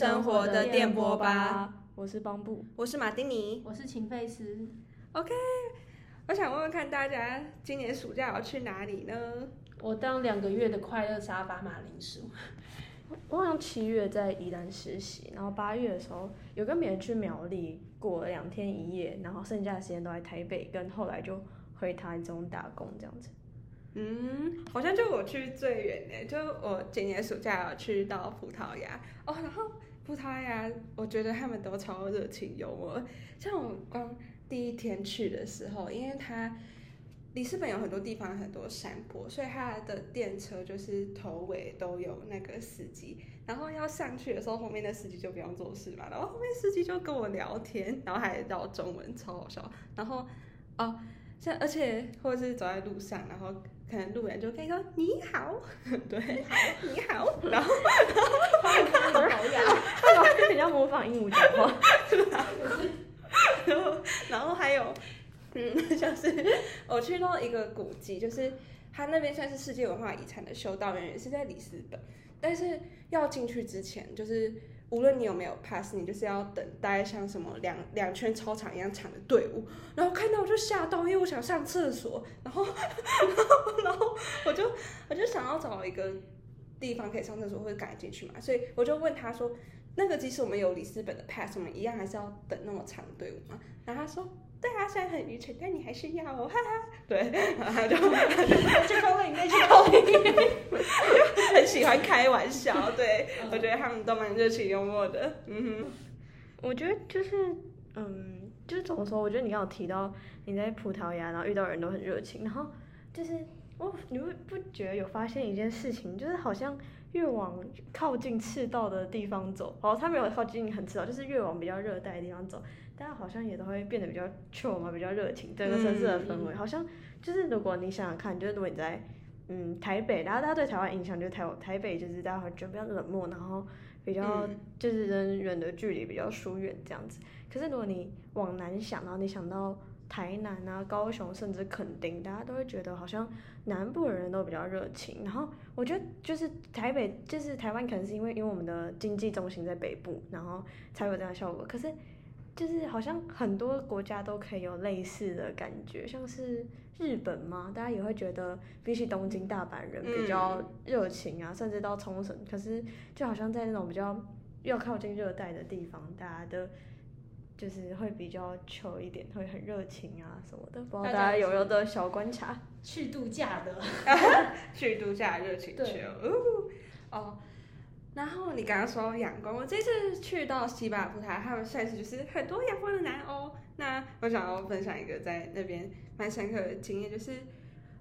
[0.00, 1.74] 生活的电波吧。
[1.94, 3.62] 我是邦布，我是马丁尼。
[3.66, 4.66] 我是秦费斯。
[5.12, 5.34] OK，
[6.26, 9.14] 我想问问看大家，今年暑假要去哪里呢？
[9.82, 12.30] 我当两个月的快乐沙发马铃薯。
[13.28, 21.38] 我好像七月在宜兰实习，然后八月的时候有跟别人去苗栗过了两天一夜，然后剩下的时间都在台北，跟后来就
[21.78, 23.28] 回台中打工这样子。
[23.92, 29.64] 嗯，好像就我去最远的，就我今年暑假有去到葡萄牙哦，然后
[30.10, 33.00] 葡萄牙我觉得他们都超热情幽默，
[33.38, 34.12] 像我刚
[34.48, 36.56] 第一天去的时候，因为它
[37.34, 50.26] 里斯本有很多地方很多山坡，所以它的电车就是头尾都有那个司机，然后要上去的时候，后面的司机就不用做事嘛，然后后面司机就跟我聊天，然后还聊中文，超好笑，然后
[50.76, 50.98] 哦。
[51.40, 53.50] 像而且或者是走在路上，然后
[53.90, 55.60] 可能路人就可以说你好，
[56.08, 56.44] 对，
[56.82, 57.74] 你好， 然后
[58.62, 59.44] 好。
[59.52, 59.60] 雅。
[60.00, 61.74] 他老师比较模仿鹦鹉讲话，
[63.66, 63.96] 然后
[64.30, 64.94] 然后还有，
[65.54, 66.46] 嗯，就是
[66.86, 68.52] 我去到一个古迹，就是
[68.92, 71.98] 它那边算是世界文化遗产的修道院，也是在里斯本，
[72.40, 72.78] 但是
[73.10, 74.52] 要进去之前，就是
[74.90, 79.66] 无论你有没有 pass，你就是要等待像什么两两圈操场一样长的队伍，
[79.96, 84.70] 然后看到我就吓到，因为我想上厕所，然后 然后然后我就
[85.08, 86.12] 我就想要找一个
[86.78, 89.50] 地方可以上厕所或者赶进去嘛，所以我就问他说。
[89.96, 93.58] 那个即使我们有里斯本的 pass，我们一样还是要等那么长的队伍嘛？
[93.84, 94.26] 然后他说，
[94.60, 96.88] 对啊，虽然很愚蠢，但你还是要哦，哈哈。
[97.08, 100.34] 对，然后他就去扣零，再去扣零。
[101.54, 105.42] 很喜欢开玩笑，对我觉得他们都蛮热情幽默的。
[105.46, 105.86] 嗯哼，
[106.62, 107.56] 我觉得就是，
[107.96, 109.20] 嗯，就是怎么说？
[109.20, 110.12] 我觉得你刚有提到
[110.44, 112.66] 你在葡萄牙，然后遇到人都很热情，然后
[113.12, 113.46] 就是
[113.78, 116.76] 我，你会不觉得有发现一件事情，就是好像
[117.12, 117.58] 越往
[117.92, 122.62] 靠近赤道的地方走，哦，它没有靠近很赤道，就是越往比较热带的地方走，
[122.96, 124.22] 大家好像也都会变得比较
[124.52, 126.86] chill 嘛，比较热情，整个城市的氛围，好像
[127.20, 129.02] 就是如果你想想看，就是如果你在
[129.48, 133.66] 嗯台北，然后大家对台湾印象就是台台北就是大家会觉得比较冷漠，然后
[134.04, 134.56] 比较嗯。
[134.78, 137.20] 就是人与人的距离比较疏远这样子。
[137.52, 139.76] 可是如果你往南想，然后你想到
[140.10, 143.26] 台南啊、高雄，甚至垦丁，大家都会觉得好像
[143.66, 145.22] 南部的人都比较热情。
[145.22, 151.64] 然后我觉得就是台北，就是台湾，可能是因为因为我们的经济中心在北部，然后才有这样的效果。
[151.68, 151.94] 可是
[152.56, 156.66] 就是好像很多国家都可以有类似的感觉，像是
[156.98, 162.36] 日本嘛，大家也会觉得比起东京、大阪人比较热情啊，甚至到冲绳。
[162.50, 162.84] 可是
[163.14, 164.20] 就好像在那种比较
[164.64, 166.68] 要靠近热带的地方，大家的。
[167.60, 172.58] 就是会比较求一点，会很热情啊什么的，不知道大家有没有的小观察？
[172.82, 173.78] 去度假的，
[174.72, 176.70] 去度假热情对去哦
[177.10, 177.38] 哦。
[178.14, 183.54] 然后你刚刚说阳光，我这次去到西巴布塔，他们算是就是很多阳光的南欧。
[183.76, 187.32] 那我想要分享一个在那边蛮深刻的经验，就是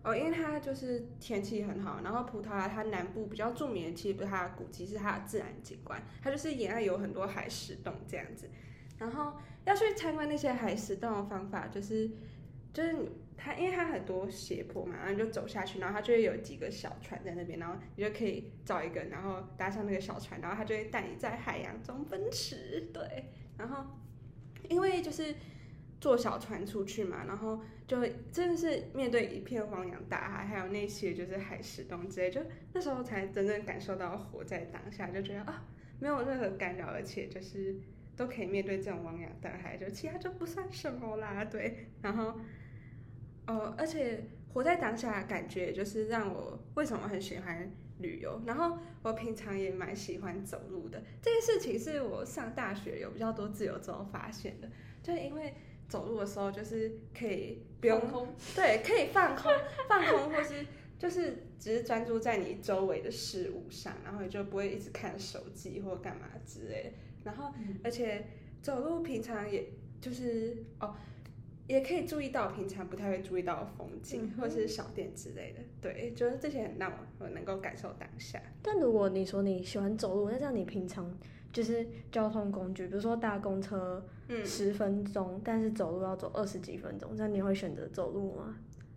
[0.04, 8.50] 哦，因为它就是天气很好，然后葡萄牙它南部比较著名的其实不是它的古迹，是它的自然景观，它就是沿岸有很多海石洞这样子。
[8.98, 9.34] 然后
[9.66, 12.10] 要去参观那些海石洞的方法，就是
[12.74, 12.96] 就是
[13.38, 23.26] 它，因为它很多斜坡嘛，然后就走下去，然后它就会有几个小船在那边，然后你就可以找一个，然后搭上那个小船，然后它就会带你在海洋中奔驰，对，
[23.58, 23.86] 然后
[24.70, 25.36] 因为就是
[26.02, 27.98] 坐小船出去嘛，然后就
[28.32, 32.42] 真的是面对一片汪洋大海，还有那些就是海石洞之类，就
[32.74, 35.66] 那时候才真正感受到活在当下，就觉得啊，
[36.00, 37.76] 没有任何干扰，而且就是。
[38.20, 41.88] 都可以面对这种汪洋大海，就其他就不算什么啦，对。
[42.02, 42.38] 然后，
[43.46, 48.42] 呃，而且活在当下的感觉，就是让我为什么很喜欢旅游。
[48.46, 54.70] 然后我平常也蛮喜欢走路的，这件事情是我上大学有比较多自由之后发现的，
[55.02, 55.54] 就是因为
[55.88, 59.50] 走路的时候就是可以不用空，对，可以放空，
[59.88, 60.66] 放空，或是
[60.98, 66.92] 就是只是专注在你周围的事物上，然后你就不会一直看手机或干嘛之类的。
[67.24, 67.52] 然后，
[67.84, 68.26] 而且
[68.62, 69.70] 走路平常也
[70.02, 70.96] 就是哦，
[71.68, 75.60] 也可以注意到平常不太会注意到的风景，或者是小店之类的。
[75.82, 78.42] 对，就是这些很让我我能够感受当下。
[78.62, 81.18] 但如果你说你喜欢走路，那这样你平常
[81.52, 88.56] 就是交通工具，比如说搭公车嗯，十分钟，但是走路要走二十几分钟，这样你会选择走路吗？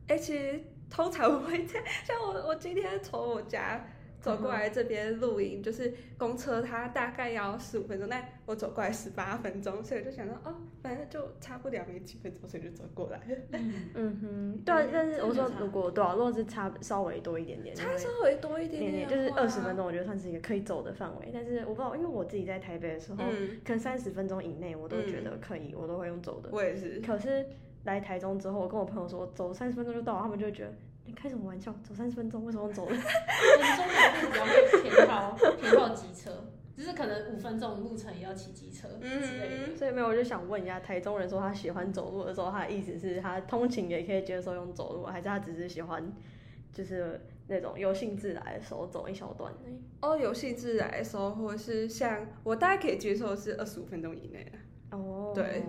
[0.08, 0.60] 哎、其实
[0.90, 3.84] 通常我会这样，像我我今天从我家
[4.22, 13.36] 走过来这边露营，就是公车它大概要十五分钟，但我走过来十八分钟，所以我就想到哦，反正就差不了没几分钟，所以就走过来了。
[13.50, 19.76] 嗯， 嗯哼，对啊，但是我说如果多少，如果是差稍微多一点点，差稍微多一点点就是二十分。
[19.76, 21.30] 钟，我觉得算是一个可以走的范围。
[21.34, 26.48] 但是我不知道，因为我自己在台北的时候，嗯，可能三十分钟以内我都觉得可以，我都会用走的。
[26.52, 27.00] 我也是。
[27.00, 27.44] 可是
[27.84, 30.72] 来台中之后，我跟我朋友说走三十分钟就到了，他们就会觉得
[31.04, 31.72] 你开什么玩笑？
[31.82, 32.92] 走三十分钟为什么用走的？
[32.92, 33.02] 人
[33.76, 36.30] 中的路比较会偏靠偏靠机车，
[36.76, 39.76] 就是可能五分钟路程也要骑机车之类的。
[39.76, 46.12] 所以没有，我就想问一下，台中人说他喜欢走路的时候，他的意思是他通勤也可以接受用走路，还是他只是喜欢
[46.72, 49.82] 就是那种有兴致来的时候走一小段而已？
[50.00, 54.50] 哦，有兴致来的时候，或者是像我大概可以接受是二十五分钟以内。
[54.90, 55.64] 哦，对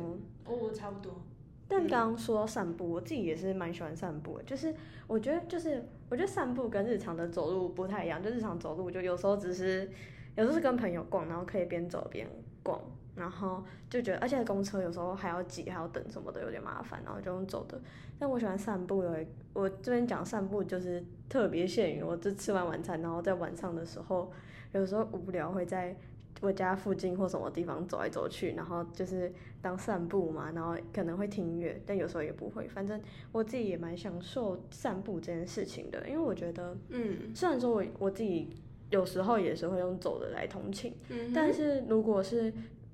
[0.45, 1.21] 哦，差不多。
[1.67, 4.43] 但刚刚说到散步，我自己也是蛮喜欢散步的。
[4.43, 4.73] 就是
[5.07, 8.21] 我觉得，就是我觉得散步跟日常的走路不太一样。
[8.21, 9.89] 就日常走路，就有时候只是，
[10.35, 12.27] 有时候是跟朋友逛，然后可以边走边
[12.61, 12.79] 逛，
[13.15, 17.79] 然后就觉得，而且公车有时候还要挤，还要等什么的，有点麻烦，然后就用走的。
[18.19, 24.31] 但我喜欢散步，有一我这边讲散步就是特别限于我这吃完晚餐，然后在晚上的时候，
[24.73, 25.95] 有时候无聊会在
[26.43, 29.31] 我家附近或什么地方走来走去，然后就是
[29.61, 32.67] 当散步嘛，然后可能会听音乐，但有时候也不会。
[32.67, 32.99] 反正
[33.31, 38.49] 我自己也蛮享受散步这件事情的，因为我觉得嗯虽然说我我自己
[38.89, 42.53] 有时候也是会用走的来通勤，嗯，但是如果是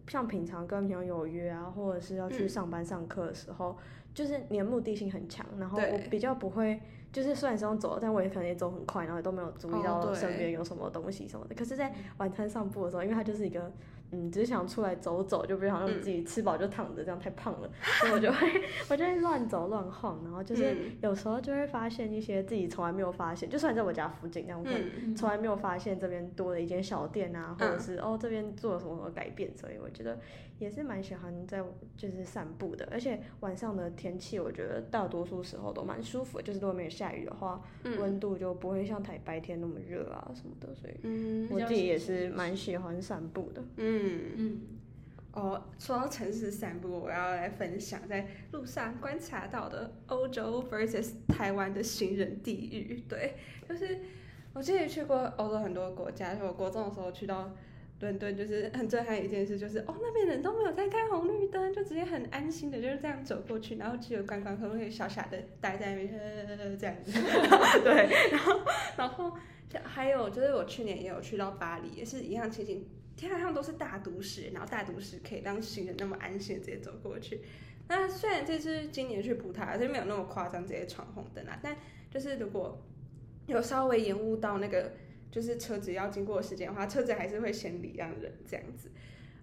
[0.09, 3.77] 像平常跟朋友有约啊，或者是要去嗯上班上课的时候，
[4.13, 6.81] 就是你的目的性很强，然后我比较不会，
[7.13, 11.55] 就是虽然是用走，但我也可能也走很快，然后也都没有注意哦到对身边有什么东西什么的。
[11.55, 13.71] 可是，在晚餐散步的时候，因为它就是一个。
[14.11, 16.01] 嗯，只是想出来走走，就不想让嗯。
[16.01, 17.69] 自己吃饱就躺着，这样太胖了，
[17.99, 18.47] 所以我就会
[18.89, 20.77] 我就会乱走乱晃，然后就是嗯。
[21.01, 25.15] 有时候就会发现一些自己从来没有发现，就算在我家附近，但我可能嗯嗯。
[25.15, 27.79] 从来没有发现这边多了一间小店啊，或者嗯。
[27.79, 30.19] 是、哦这边做了什么什么改变，所以我觉得
[30.59, 31.63] 也是蛮喜欢在
[31.97, 43.63] 就是散步的，而且晚上的天气我觉得大多数时候都蛮舒服，就是如果没有下雨的话，嗯温度就不会像台白天那么热啊什么的，所以嗯我自己也是蛮喜欢散步的。
[43.77, 44.21] 嗯。
[44.35, 44.61] 嗯，
[45.31, 53.03] 哦，说到城市散步，我要来分享在路上观察到的欧洲 versus 台湾的行人地狱。
[53.07, 53.35] 对，
[53.67, 53.99] 就是
[54.53, 57.49] 我之前去过欧洲很多国家，就我国中的时候去到
[57.99, 66.17] 伦敦，就是 很震撼的一件事，就是哦那边人都没有在看红绿灯，就直接很安心的就是这样走过去，然后只有观光客会傻傻的待在那边呵
[66.47, 67.11] 呵呵这样子。
[67.83, 68.59] 对，然后
[68.97, 69.37] 然后
[69.83, 72.87] 还有就是我去年也有去到巴黎，也是一样情形。
[73.15, 77.41] 天上都是大都市，然后大都市可以让行人那么安心直接走过去。
[77.89, 81.75] 那虽然这次今年去葡萄牙，就没有那么夸张，直接闯红灯啊，但
[82.09, 82.81] 就是如果
[83.45, 84.93] 有稍微延误到那个
[85.31, 88.89] 就是车子要经过的时间的话，车子还是会先礼让人这样子。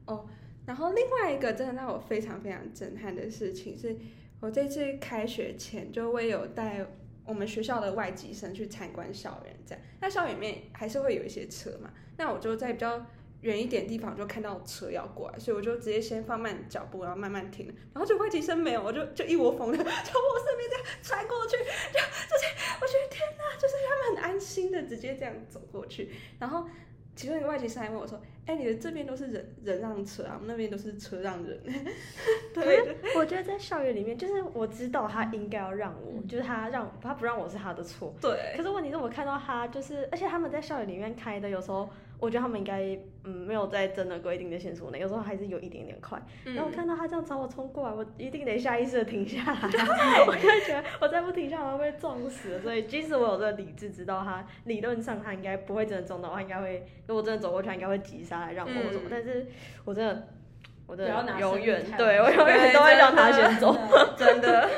[0.06, 0.26] 哦，
[0.66, 3.96] 然后另外一个真的让我非常非常震撼的事情是，
[4.40, 6.86] 我这次开学前就会有带
[7.24, 9.84] 我们学校的外籍生去参观校园，这样。
[10.00, 13.04] 那校园里面还是会有一些车嘛，那我就在比较
[13.42, 22.46] 远一点地方就看到车要过来，所以我就直接先放慢脚步，然后慢慢停，然后就外籍生没有，我就就一窝蜂的 从我身边这样穿过去，就就是
[22.80, 26.66] 我觉得天哪，就是他们很安心的直接这样走过去，然后
[27.14, 31.58] 其中一个外籍生还问我说：“哎、你的这边都是人人让车啊，我们那边都是车让人。
[32.52, 42.80] ”对，我觉得在校园里面，就是我知道他应该要让我，嗯就是他让他不让我是他的错，对，可是问题是我看到他就是，而且他们在校园里面开的，有时候我觉得他们应该
[43.24, 46.20] 嗯没有在真的规定的限速内，有时候还是有一点点快。
[46.44, 52.60] 然后我嗯，看到他这样朝我冲过来，我一定得下意识的停下来，我就会觉得我再不停下来我会被撞死了。
[52.60, 59.02] 所以即使我有这个理智，知道他理论上他应该不会真的撞到我，他应该会如果真的走过去，他应该会急刹来让我或什么。
[59.04, 59.46] 嗯但是
[59.84, 60.28] 我真的
[60.86, 61.08] 我的
[61.40, 63.76] 永远对我永远都会让他真的先走。
[64.16, 64.68] 真的。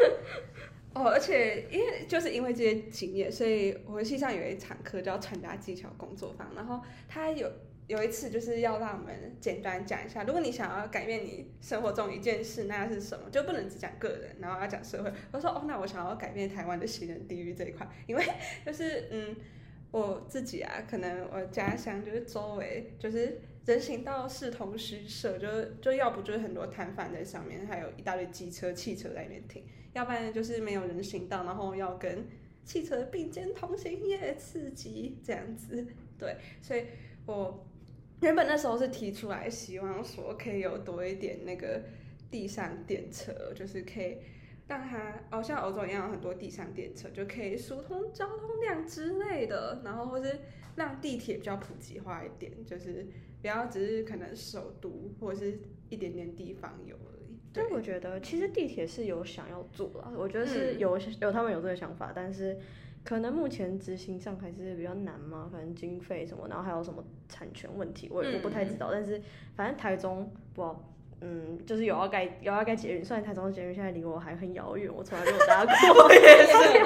[0.99, 7.49] 哦，而且因为就是因为这些经验，所以我们系上有一场课叫传达技巧工作坊，然后他有
[7.87, 13.31] 有一次就是要让我们简单讲一下，如果你想要改变你生活中一件事，那是什么？
[13.31, 15.12] 就不能只讲个人，然后要讲社会。
[15.31, 18.25] 我说哦，那我想要改变台湾的行人地狱这一块，因为
[18.67, 19.37] 就是嗯，
[19.93, 25.49] 我自己啊，可能我家乡就是周围就是人行道势同虚设，就
[25.81, 29.62] 就要不就是很多摊贩在上面，还有一大堆机车、汽车在那边停，
[29.99, 32.25] 要不然就是没有人行道，然后要跟
[32.64, 35.85] 汽车并肩同行，耶，刺激这样子。
[36.17, 36.85] 对，所以
[37.26, 37.67] 我
[38.21, 41.83] 原本那时候是提出来，希望说可以有多一点那个
[42.31, 44.19] 地上电车，就是可以
[44.69, 50.38] 让它哦像欧洲一样有很多地上电车，就可以疏通交通量之类的，然后或是
[50.76, 53.05] 让地铁比较普及化一点，就是
[53.43, 57.17] 不要只是可能首都或者是一点点地方有而已。
[57.17, 57.17] 对
[57.52, 60.78] 但，我觉得其实地铁是有想要做啦，我觉得是嗯。
[60.78, 62.57] 有、有他们有这个想法，但是
[63.05, 68.90] 可能目前执行上还是比较难嘛，可能经费什么，然后还有什么产权问题，我也我不太知道。
[68.93, 69.21] 但是
[69.57, 70.85] 反正台中不知道，
[71.21, 75.73] 嗯，就是有要盖有要盖捷运，虽然台中的捷运现在离我还很遥远，我从来没有搭过，
[76.05, 76.83] 我也是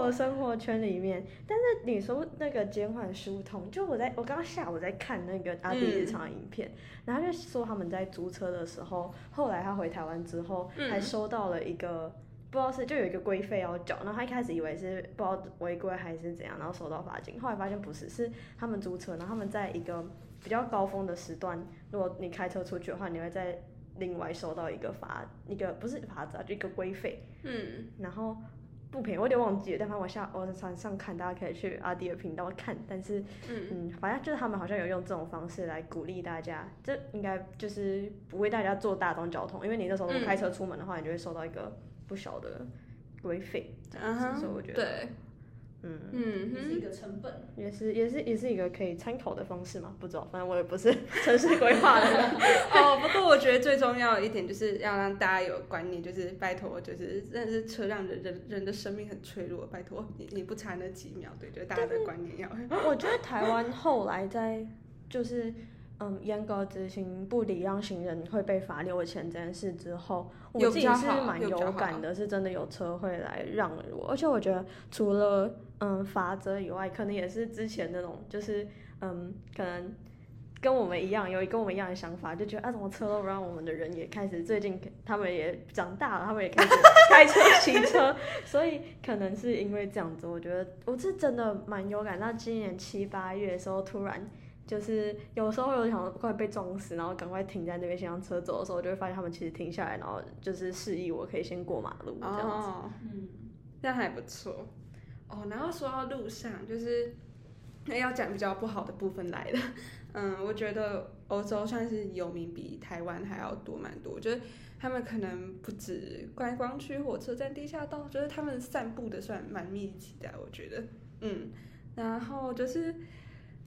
[0.00, 1.24] 我的生活圈里面。
[1.46, 6.70] 但是你说那个减缓疏通，就我在我刚刚下午在看那个阿弟日常的影片，
[7.04, 12.12] 然后就说他们在租车的时候，后来他回台湾之后，嗯还收到了一个。
[12.52, 18.28] 不知道是就有一个规费要缴，然后他一开始以为是不知道违规还是怎样，然后收到罚金，后来发现不是，是
[18.58, 20.04] 他们租车，然后他们在一个
[20.42, 23.56] 比较高峰的时段，如果你开车出去的话，你会在
[23.98, 28.36] 另外收到一个罚，一个不是罚则，就一个规费，嗯然后
[28.90, 32.76] 不便宜，我有点忘记了，但反正我下我在船上看，大家可以去阿迪的频道看。
[32.88, 41.72] 但是，嗯嗯，反正就是他们好像有用这种方式来鼓励大家，这应该就是不为大家做大众交通，因为你那时候开车出门的话，你就会收到一个
[42.08, 42.66] 不小的
[43.22, 45.08] 规费，这样子，嗯哼所以我觉得，对，
[45.82, 50.94] 嗯，嗯也是一，个成本，也是也是也是一个可以参考的方式嘛，不知道，反正我也不是
[51.24, 52.20] 城市规划的人。
[52.74, 62.50] 哦，不过我觉得最重要的一点就是要让大家有观念，就是拜托，就是真的是车辆人人人的生命很脆弱，拜托你你不差那几秒，对，就大家的观念要。
[62.86, 64.66] 我觉得台湾后来在
[65.08, 65.52] 就是
[66.00, 78.66] 嗯严格执行不礼让行人会被罚六千这件事之后，我有自己是蛮有感的，是真的有车会来让我，而且我觉得除了嗯罚则以外，可能也是之前那种就是
[79.00, 79.94] 嗯可能。
[80.62, 86.68] 跟我们一样，有跟我们一样的想法，就觉得啊，怎么车都不让我们的人也开始最近他们也长大了，他们也开始
[87.10, 88.14] 开车骑车，
[88.44, 92.20] 所以可能是因为这样子，我觉得我是真的蛮有感。
[92.20, 94.28] 到今年七八月的时候，突然
[94.70, 102.68] 就是有时候有想快被撞死，然后赶快停在那边先让车走的时候，我就会发现他们其实停下来，然后就是示意我可以先过马路这样子。
[102.68, 103.28] 哦，嗯，
[103.82, 104.68] 这样还不错。
[105.26, 107.12] 哦，然后说到路上，就是
[107.86, 109.58] 要讲比较不好的部分来了。
[110.12, 114.40] 嗯，我觉得欧洲算是游民比台湾还要多蛮多，就是
[114.78, 120.84] 他们可能不止观光区、火车站、地下道，就是他们散步的算蛮密集的，我觉得。
[121.22, 121.50] 嗯，
[121.96, 122.94] 然后就是。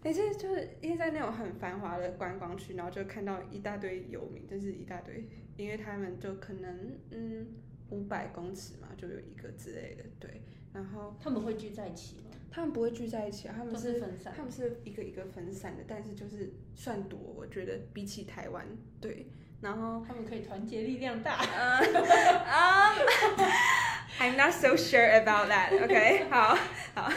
[0.03, 7.47] 每次就是因为在那种很繁华的观光区，然后就看到一大堆游民，就是一大堆，因为他们就可能嗯
[7.89, 10.41] 五百公尺嘛，就有一个之类的，对。
[10.73, 12.31] 然后他们会聚在一起吗？
[12.51, 14.33] 他们不会聚在一起啊，他们都是是分散。
[14.35, 18.65] 他们是一个一个分散的，但是就是算多，我觉得比起台湾，
[18.99, 19.27] 对。
[19.61, 21.37] 然后他们可以团结力量大。
[21.37, 21.77] 呃
[22.43, 22.91] 啊，
[24.19, 25.71] I'm not so sure about that.
[25.81, 26.57] OK，好
[26.93, 27.09] 好。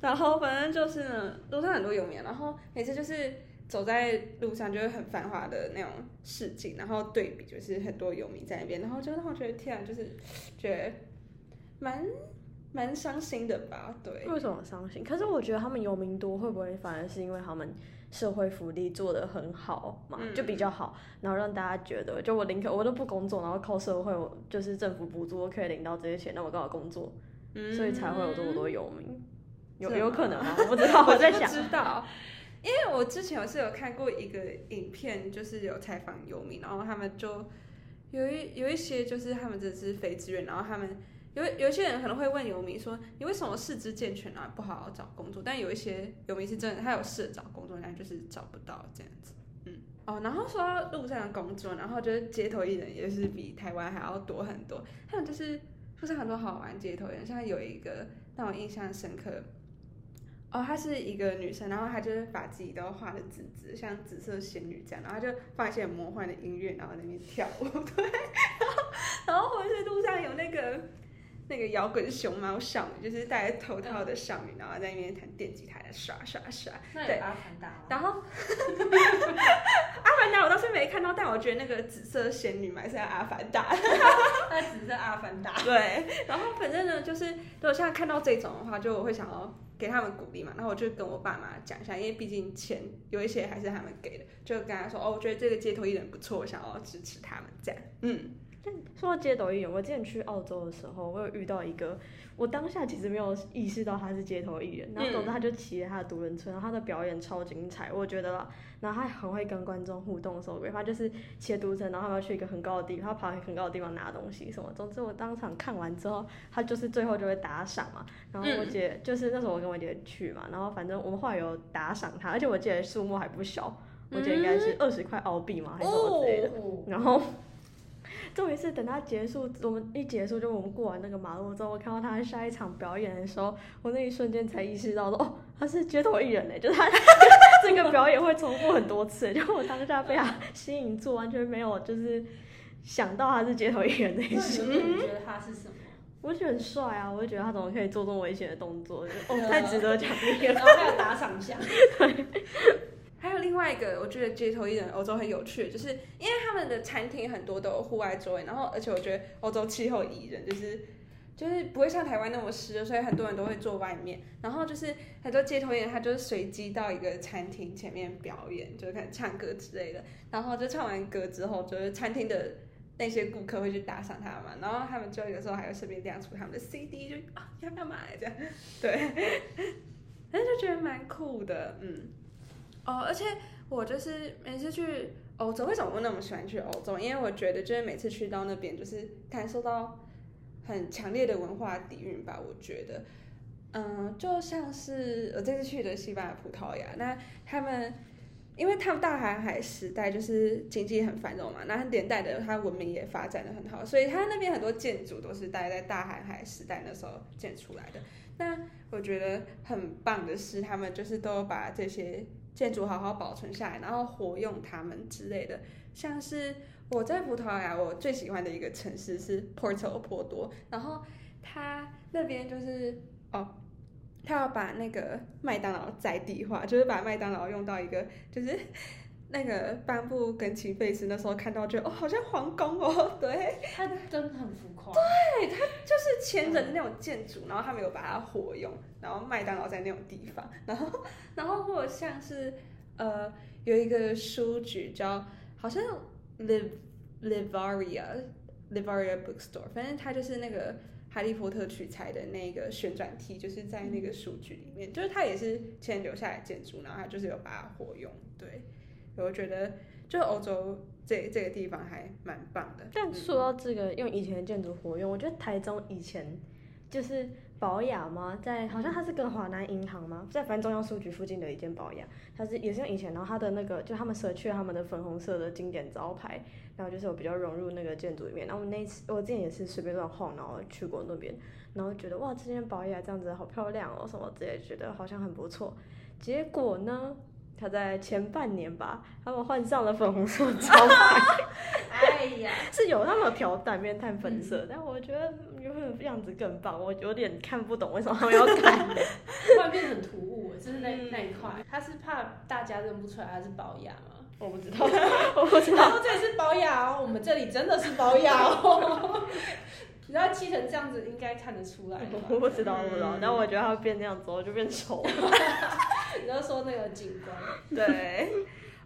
[0.00, 3.32] 然后反正就是呢，路上很多游民，然后每次就是
[3.68, 5.90] 走在路上就是很繁华的那种
[6.24, 10.16] 市景，然后对比就是很多游民在那边，然后就让我觉得天啊，就是
[10.56, 10.92] 觉得
[11.78, 12.04] 蛮
[12.72, 14.26] 蛮伤心的吧，对。
[14.26, 15.04] 为什么伤心？
[15.04, 17.74] 可是我觉得他们游民多，会不会反而是因为他们
[18.10, 27.12] 社会福利做得很好嘛，嗯就比较好，然后让大家觉得，就我宁可我都不工作，然后靠社会，我就是政府补助，我可以领到这些钱，那我干嘛工作？
[27.52, 29.20] 嗯所以才会有这么多游民，
[29.80, 30.54] 有有可能吗？
[30.58, 31.50] 我不知道， 我在想。
[31.50, 32.06] 知道，
[32.62, 37.46] 因为我之前我是有看过一个影片，就是有采访游民，然后他们就
[38.10, 40.98] 有一有一些就是他们只是非自愿，然后他们
[41.34, 45.42] 有有一些人可能会问游民说，你为什么四肢健全啊不好好找工作？
[45.42, 49.32] 但有一些游民是真的，他有试着找工作，但就是找不到这样子。
[49.64, 55.58] 嗯，哦，然后说到路上的工作，然后就是街头艺人也是比台湾还要多很多，还有就是
[56.00, 59.42] 路上很多好玩街头艺人，像有一个让我印象深刻。
[60.52, 67.64] 哦，她是一个女生，然后她就是把自己都画的紫紫，像紫色仙女这样，然后她就放一些很魔幻的音乐，然后在那边跳舞，
[67.96, 68.82] 对，然后
[69.26, 70.80] 然后或者是路上有那个
[71.48, 77.84] 那个摇滚熊猫少女，就是戴着头套的少女，然后在那边弹电吉他的刷刷刷，对阿凡达吗？
[77.88, 78.08] 然后
[80.02, 83.78] 阿凡达我倒是没看到，但我觉得那个紫色仙女蛮像阿凡达的。
[84.50, 85.52] 那紫色阿凡达。
[85.62, 97.80] 对，然后反正呢，就是如果现在看到这种的话，就我会想要给他们鼓励嘛，然后我就跟我爸妈讲一下，因为毕竟钱有一些还是他们给的，就跟他说哦，我觉得这个街头艺人不错，我想要支持他们这样。
[98.02, 98.30] 嗯，
[98.94, 101.98] 说到街头艺人，我之前去澳洲的时候，我有遇到一个，
[102.36, 108.48] 我当下其实没有意识到他是街头艺人，然后总之他就骑着他的独轮车，然后他的表演超精彩，我觉得啦，
[108.80, 123.76] 然后他很会跟观众互动，什么鬼，他就是切独轮车，然后他们要去一个很高的地方，他跑很高的地方拿东西什么，总之我当场看完之后，他就是最后就会打赏嘛，然后我姐就是那时候我跟我姐去嘛，然后反正我们后来有打赏他，而且我记得数目还不小，
[124.10, 127.20] 我觉得应该是二十块澳币嘛，还是什么之类的，哦，然后。
[128.34, 136.86] 终于是等他结束，我们一结束就我们过完那个马路之后，我看到他下一场表演的时候，我那一瞬间才意识到说，哦，他是街头艺人呢，就是他
[137.66, 142.24] 这个表演会重复很多次， 就我当下被他吸引住，完全没有就是
[142.82, 145.74] 想到他是街头艺人那一那瞬你们觉得他是什么？
[146.22, 150.54] 我觉得很帅啊，我就觉得他怎么可以做这么危险的动作，就 哦，太值得奖励了。
[150.54, 151.58] 然后还有打赏项，
[153.18, 155.88] 还有另外一个，我觉得街头艺人欧洲很有趣，就是
[156.18, 160.80] 因为他们的餐厅很多都有户外桌位，然后而且我觉得欧洲气候宜人，就是
[161.40, 164.20] 就是不会像台湾那么湿，所以很多人都会坐外面。
[164.42, 170.04] 然后就是很多街头艺人他就是随机到一个餐厅前面表演，就是唱歌之类的。
[170.30, 172.56] 然后就唱完歌之后，就是餐厅的
[172.98, 178.34] 那些顾客会去打赏他嘛，然后他们就有时候还会顺便亮出他们的 CD，就啊要不要买这样，
[178.82, 178.92] 对，
[180.30, 182.10] 但是就觉得蛮酷的，嗯。
[182.84, 183.24] 哦，而且
[183.70, 186.98] 我就是每次去欧洲，为什么我那么喜欢去欧洲？
[186.98, 189.98] 因为我觉得就是每次去到那边，就是感受到
[190.70, 192.40] 很强烈的文化底蕴吧。
[192.40, 193.04] 我觉得，
[193.72, 197.92] 嗯，就像是我这次去的西班牙、葡萄牙，那他们。
[198.56, 208.00] 因为他们大航海时代就是经济很繁荣嘛，那年代的它文明也发展的很好，所以它那边很多建筑都是待在大航海时代那时候建出来的。
[208.36, 208.58] 那
[208.90, 215.60] 我觉得很棒的是，他们就是都把这些建筑好好保存下来，然后活用它们之类的。
[215.94, 216.54] 像是
[216.90, 221.02] 我在葡萄牙，我最喜欢的一个城市是 Porto 波多，然后
[221.42, 223.00] 它那边就是
[223.32, 223.48] 哦。
[224.22, 228.56] 他要把那个麦当劳在地化，就是把麦当劳用到一个，就是
[229.30, 234.92] 那个颁布跟秦费斯那时候看到，觉得哦，好像皇宫哦， 对，他真的很浮夸。
[234.92, 238.70] 对，他就是前人那种建筑，然后他们有把它活用，
[239.00, 241.02] 然后麦当劳在那种地方，然后
[241.34, 242.52] 然后或者像是
[242.98, 243.32] 呃
[243.64, 245.24] 有一个书局叫
[245.56, 245.82] 好像
[246.40, 246.70] Liv
[247.22, 248.24] Livaria
[248.72, 250.76] Livaria Bookstore，反正它就是那个。
[251.12, 258.08] 哈利波特取材的那个旋转梯，就是在那个数据里面，就是它也是前留下来建筑，然后它就是有把它活用。
[258.38, 258.62] 对，
[259.16, 259.72] 我觉得
[260.08, 262.86] 就欧洲这这个地方还蛮棒的。
[262.94, 266.38] 但说到这个用以前的建筑活用，我觉得台中以前
[266.88, 267.28] 就是
[267.60, 268.36] 保雅吗？
[268.42, 270.26] 在好像他是跟华南银行吗？
[270.30, 272.04] 在反正中央书局附近的一间保雅，
[272.36, 276.42] 他是也是用以前，然后他的那个就他们舍去他们的粉红色的经典招牌。
[276.76, 281.34] 然后就是我比较融入那个建筑里面，然后那次我之前也是随便乱晃，然后去过那边，
[281.74, 285.74] 然后觉得哇，这间保雅这样子好漂亮哦，什么之类，觉得好像很不错。
[286.18, 287.14] 结果呢，
[287.60, 291.44] 他在前半年吧，他们换上了粉红色招牌，
[291.92, 298.78] 哎呀， 是有那么调淡面炭粉色，但我觉得有点样子更棒，我有点看不懂为什么他们要改，
[299.58, 304.16] 外面很突兀，就是那那一块，他是怕大家认不出来他是保雅吗？
[304.38, 304.86] 我不知道，
[305.36, 306.00] 我不知道。
[306.02, 309.28] 这里是保养哦，我们这里真的是保养哦。
[310.06, 312.00] 你知道漆成这样子，应该看得出来。
[312.26, 313.18] 我不知道，我不知道。
[313.20, 315.10] 但我觉得他变那样子，我就变丑了。
[316.22, 317.36] 你要说那个景观，
[317.70, 318.30] 对。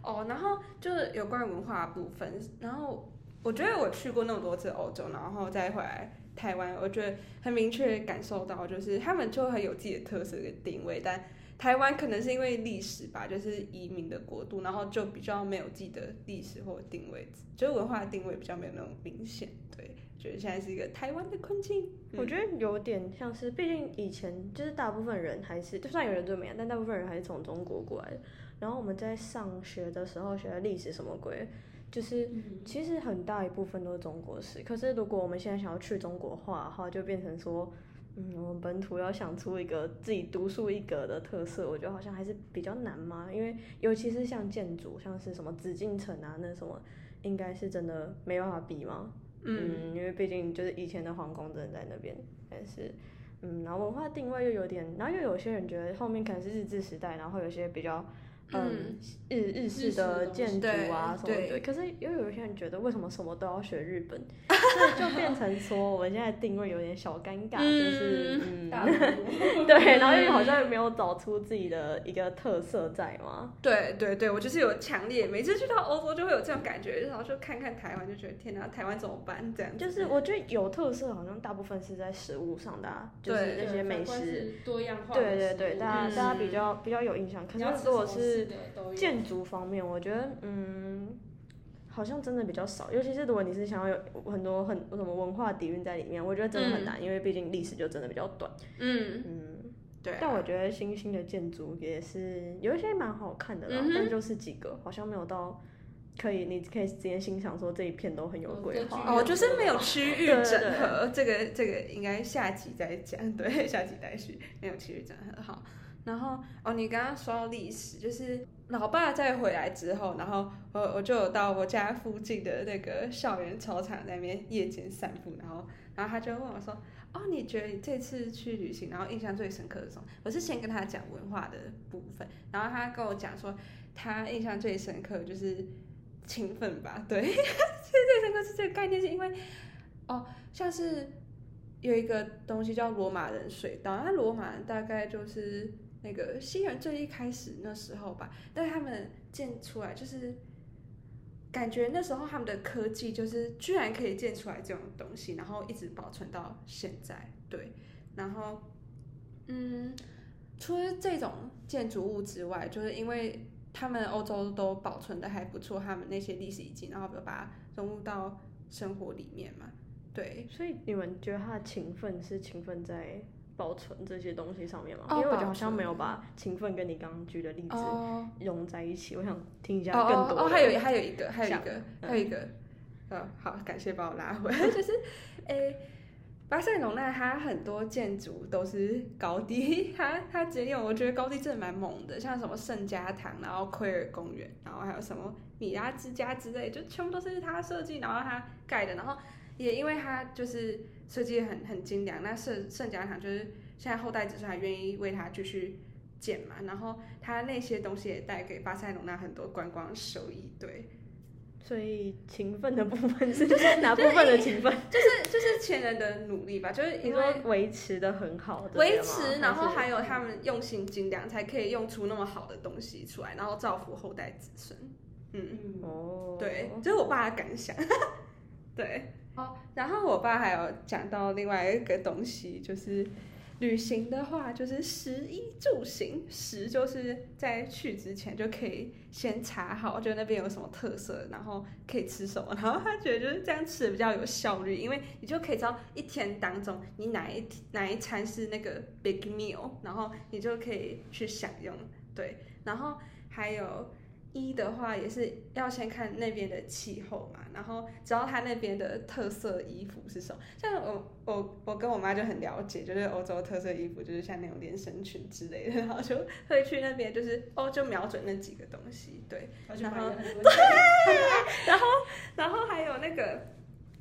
[0.02, 3.10] 哦，然后就是有关于文化部分，然后
[3.42, 11.24] 我觉得我去过那么多次欧洲，然后再回来台湾，我觉得很明确感受到，就是他们就很有自己的特色跟定位，但。
[11.56, 19.48] 台湾可能是因为历史吧，就是移民的国度，然后就比较没有自己的历史或定位，就是文化定位比较没有那么明显。
[19.74, 21.88] 对，觉得现在是一个台湾的困境。
[22.16, 28.20] 我觉得有点像是，毕竟以前就是大部分人还是，就算有人怎么样，但大部分人还是从中国过来的。
[28.60, 31.48] 然后我们在上学的时候学的历史什么鬼，
[31.90, 32.28] 就是
[32.64, 34.62] 其实很大一部分都是中国史。
[34.62, 37.72] 可是如果我们现在想要去中国化的话，就变成说。
[38.16, 43.28] 嗯，我们本土要想出一个自己独树一格的特色，我觉得好像还是比较难嘛。
[43.32, 46.80] 因为尤其是像建筑，像是什么紫禁城啊，那什么，
[47.22, 49.12] 应该是真的没办法比嘛。
[49.44, 52.16] 嗯，因为毕竟就是以前的皇宫真的在那边，
[52.50, 52.92] 但是，
[53.42, 58.04] 嗯，然后文化定位又有点，然后又有些人觉得后面可能是日治时代，然后有些比较
[58.54, 58.98] 嗯
[59.30, 61.34] 日日式的的建筑啊什么的。
[61.34, 64.20] 对对可是又有一些人觉得，为什么什么都要学日本？
[64.48, 68.70] 所以就变成说，我们现在定位有点小尴尬，就是嗯，
[69.66, 73.54] 对，然后又好像没有找出自己的一个特色在嘛。
[73.62, 79.52] 对对对，我就是有强烈，每次去到欧洲就会有这种感觉，然后就看看台湾，就觉得天哪，台湾怎么办？
[79.56, 84.54] 这样就是我觉得有特色，好像大部分是在食物上的、啊，就是那些美食。
[84.64, 87.46] 多样化对对对，大家嗯大家比较比较有印象。
[87.46, 88.43] 可是如果是
[88.94, 91.08] 建筑方面，我觉得嗯，
[91.88, 92.92] 好像真的比较少。
[92.92, 98.50] 尤其是如果你是想要有很多很什么文化底蕴在里面，我觉得真的很难，因为毕竟历史就真的比较短。
[98.78, 99.42] 嗯，嗯，
[100.02, 105.62] 对啊、但我觉得新兴的建筑也是有一些蛮好看的啦，嗯哼但就是几个好像没有到
[106.20, 109.14] 可以，你可以直接欣赏说这一片都很有规有划。
[109.14, 115.62] 哦，就是没有区域对对整合，这个这个应该下集再讲，对，下集再续，没有区域整合好。
[116.04, 126.76] 然后哦，你刚刚说到历史，就是老爸再回来之后，然后我我就有到我家附近的那个校园操场那边夜间散步，然后然后他就问我说，
[127.12, 130.04] 哦，你觉得你这次去旅行，然后印象最深刻的是什么？
[130.24, 131.58] 我是先跟他讲文化的
[131.90, 133.54] 部分，然后他跟我讲说，
[133.94, 135.64] 他印象最深刻就是
[136.26, 139.32] 勤奋吧，对， 最最深刻是这个概念，是因为
[140.06, 141.12] 哦，像是
[141.80, 145.72] 有一个东西叫罗马人水道，那罗马人大概就是
[146.04, 150.32] 那个西元最一开始那时候吧，但他们建出来就是。
[151.54, 157.72] 感觉那时候他们的科技就是居然可以建出来这种东西，然后一直保存到现在，对。
[158.16, 158.60] 然后，
[159.46, 159.94] 嗯，
[160.58, 161.30] 除了这种
[161.68, 169.70] 建筑物之外，就是因为他们欧洲都保存的还不错，他们那些历史遗迹，然后比如把它融入到生活里面嘛，
[170.12, 170.48] 对。
[170.50, 173.22] 所以你们觉得他的勤奋是勤奋在
[173.56, 175.04] 保存这些东西上面吗？
[175.08, 179.16] 哦因为我觉得好像没有把勤奋跟你刚刚举的例子哦融在一起。
[179.16, 180.42] 我想听一下哦更多的。
[180.42, 182.48] 哦哦，还有还有一个，还有一想个，嗯还有一个，
[183.10, 184.92] 呃，好，感谢把我拉回来， 就是，
[185.46, 185.76] 诶、
[186.48, 199.16] 巴塞隆那它很多建筑都是高地， 它它直接用，我觉得高地真的蛮猛的，像什么圣家堂，然后奎尔公园，然后还有什么米拉之家之类，就全部都是他设计，然后他盖的，然后
[199.56, 205.78] 也因为他就是设计很很精良，那圣圣家堂就是现在后代子孙还愿意为他继续
[206.18, 210.88] 建嘛，然后他那些东西也带给巴塞隆纳很多观光收益，对。
[211.66, 214.70] 所以勤奋的部分是就是哪部分的勤奋？
[214.90, 224.78] 就是就是前人的努力吧，就是你因为说维持的很好的维持，然后还有他们用心精良，才可以用出那么好的东西出来，然后造福后代子孙。
[225.32, 227.74] 嗯，嗯，哦，对，这是我爸的感想。
[228.76, 233.04] 对，哦，然后我爸还有讲到另外一个东西，就是
[233.58, 236.24] 旅行的话，就是食衣住行。
[236.28, 242.54] 食就是在去之前就可以先查好，就那边有什么特色，然后可以吃什么。
[242.54, 251.74] 然后他觉得就是这样吃的比较有效率，因为你就可以知道一天当中你哪一哪一餐是那个 big meal，然后你就可以去享用。
[252.14, 253.90] 对，然后还有。
[254.34, 260.42] 一的话也是要先看那边的气候嘛，然后知道他那边的特色衣服是什么。
[260.58, 269.48] 像我我我跟我妈就很了解，就是欧洲特色衣服就是像那种连身裙之类的，然后就会去那边就是哦就瞄准那几个东西，对。
[269.68, 270.42] 我去买了很多
[271.66, 271.86] 然后
[272.36, 273.40] 然后还有那个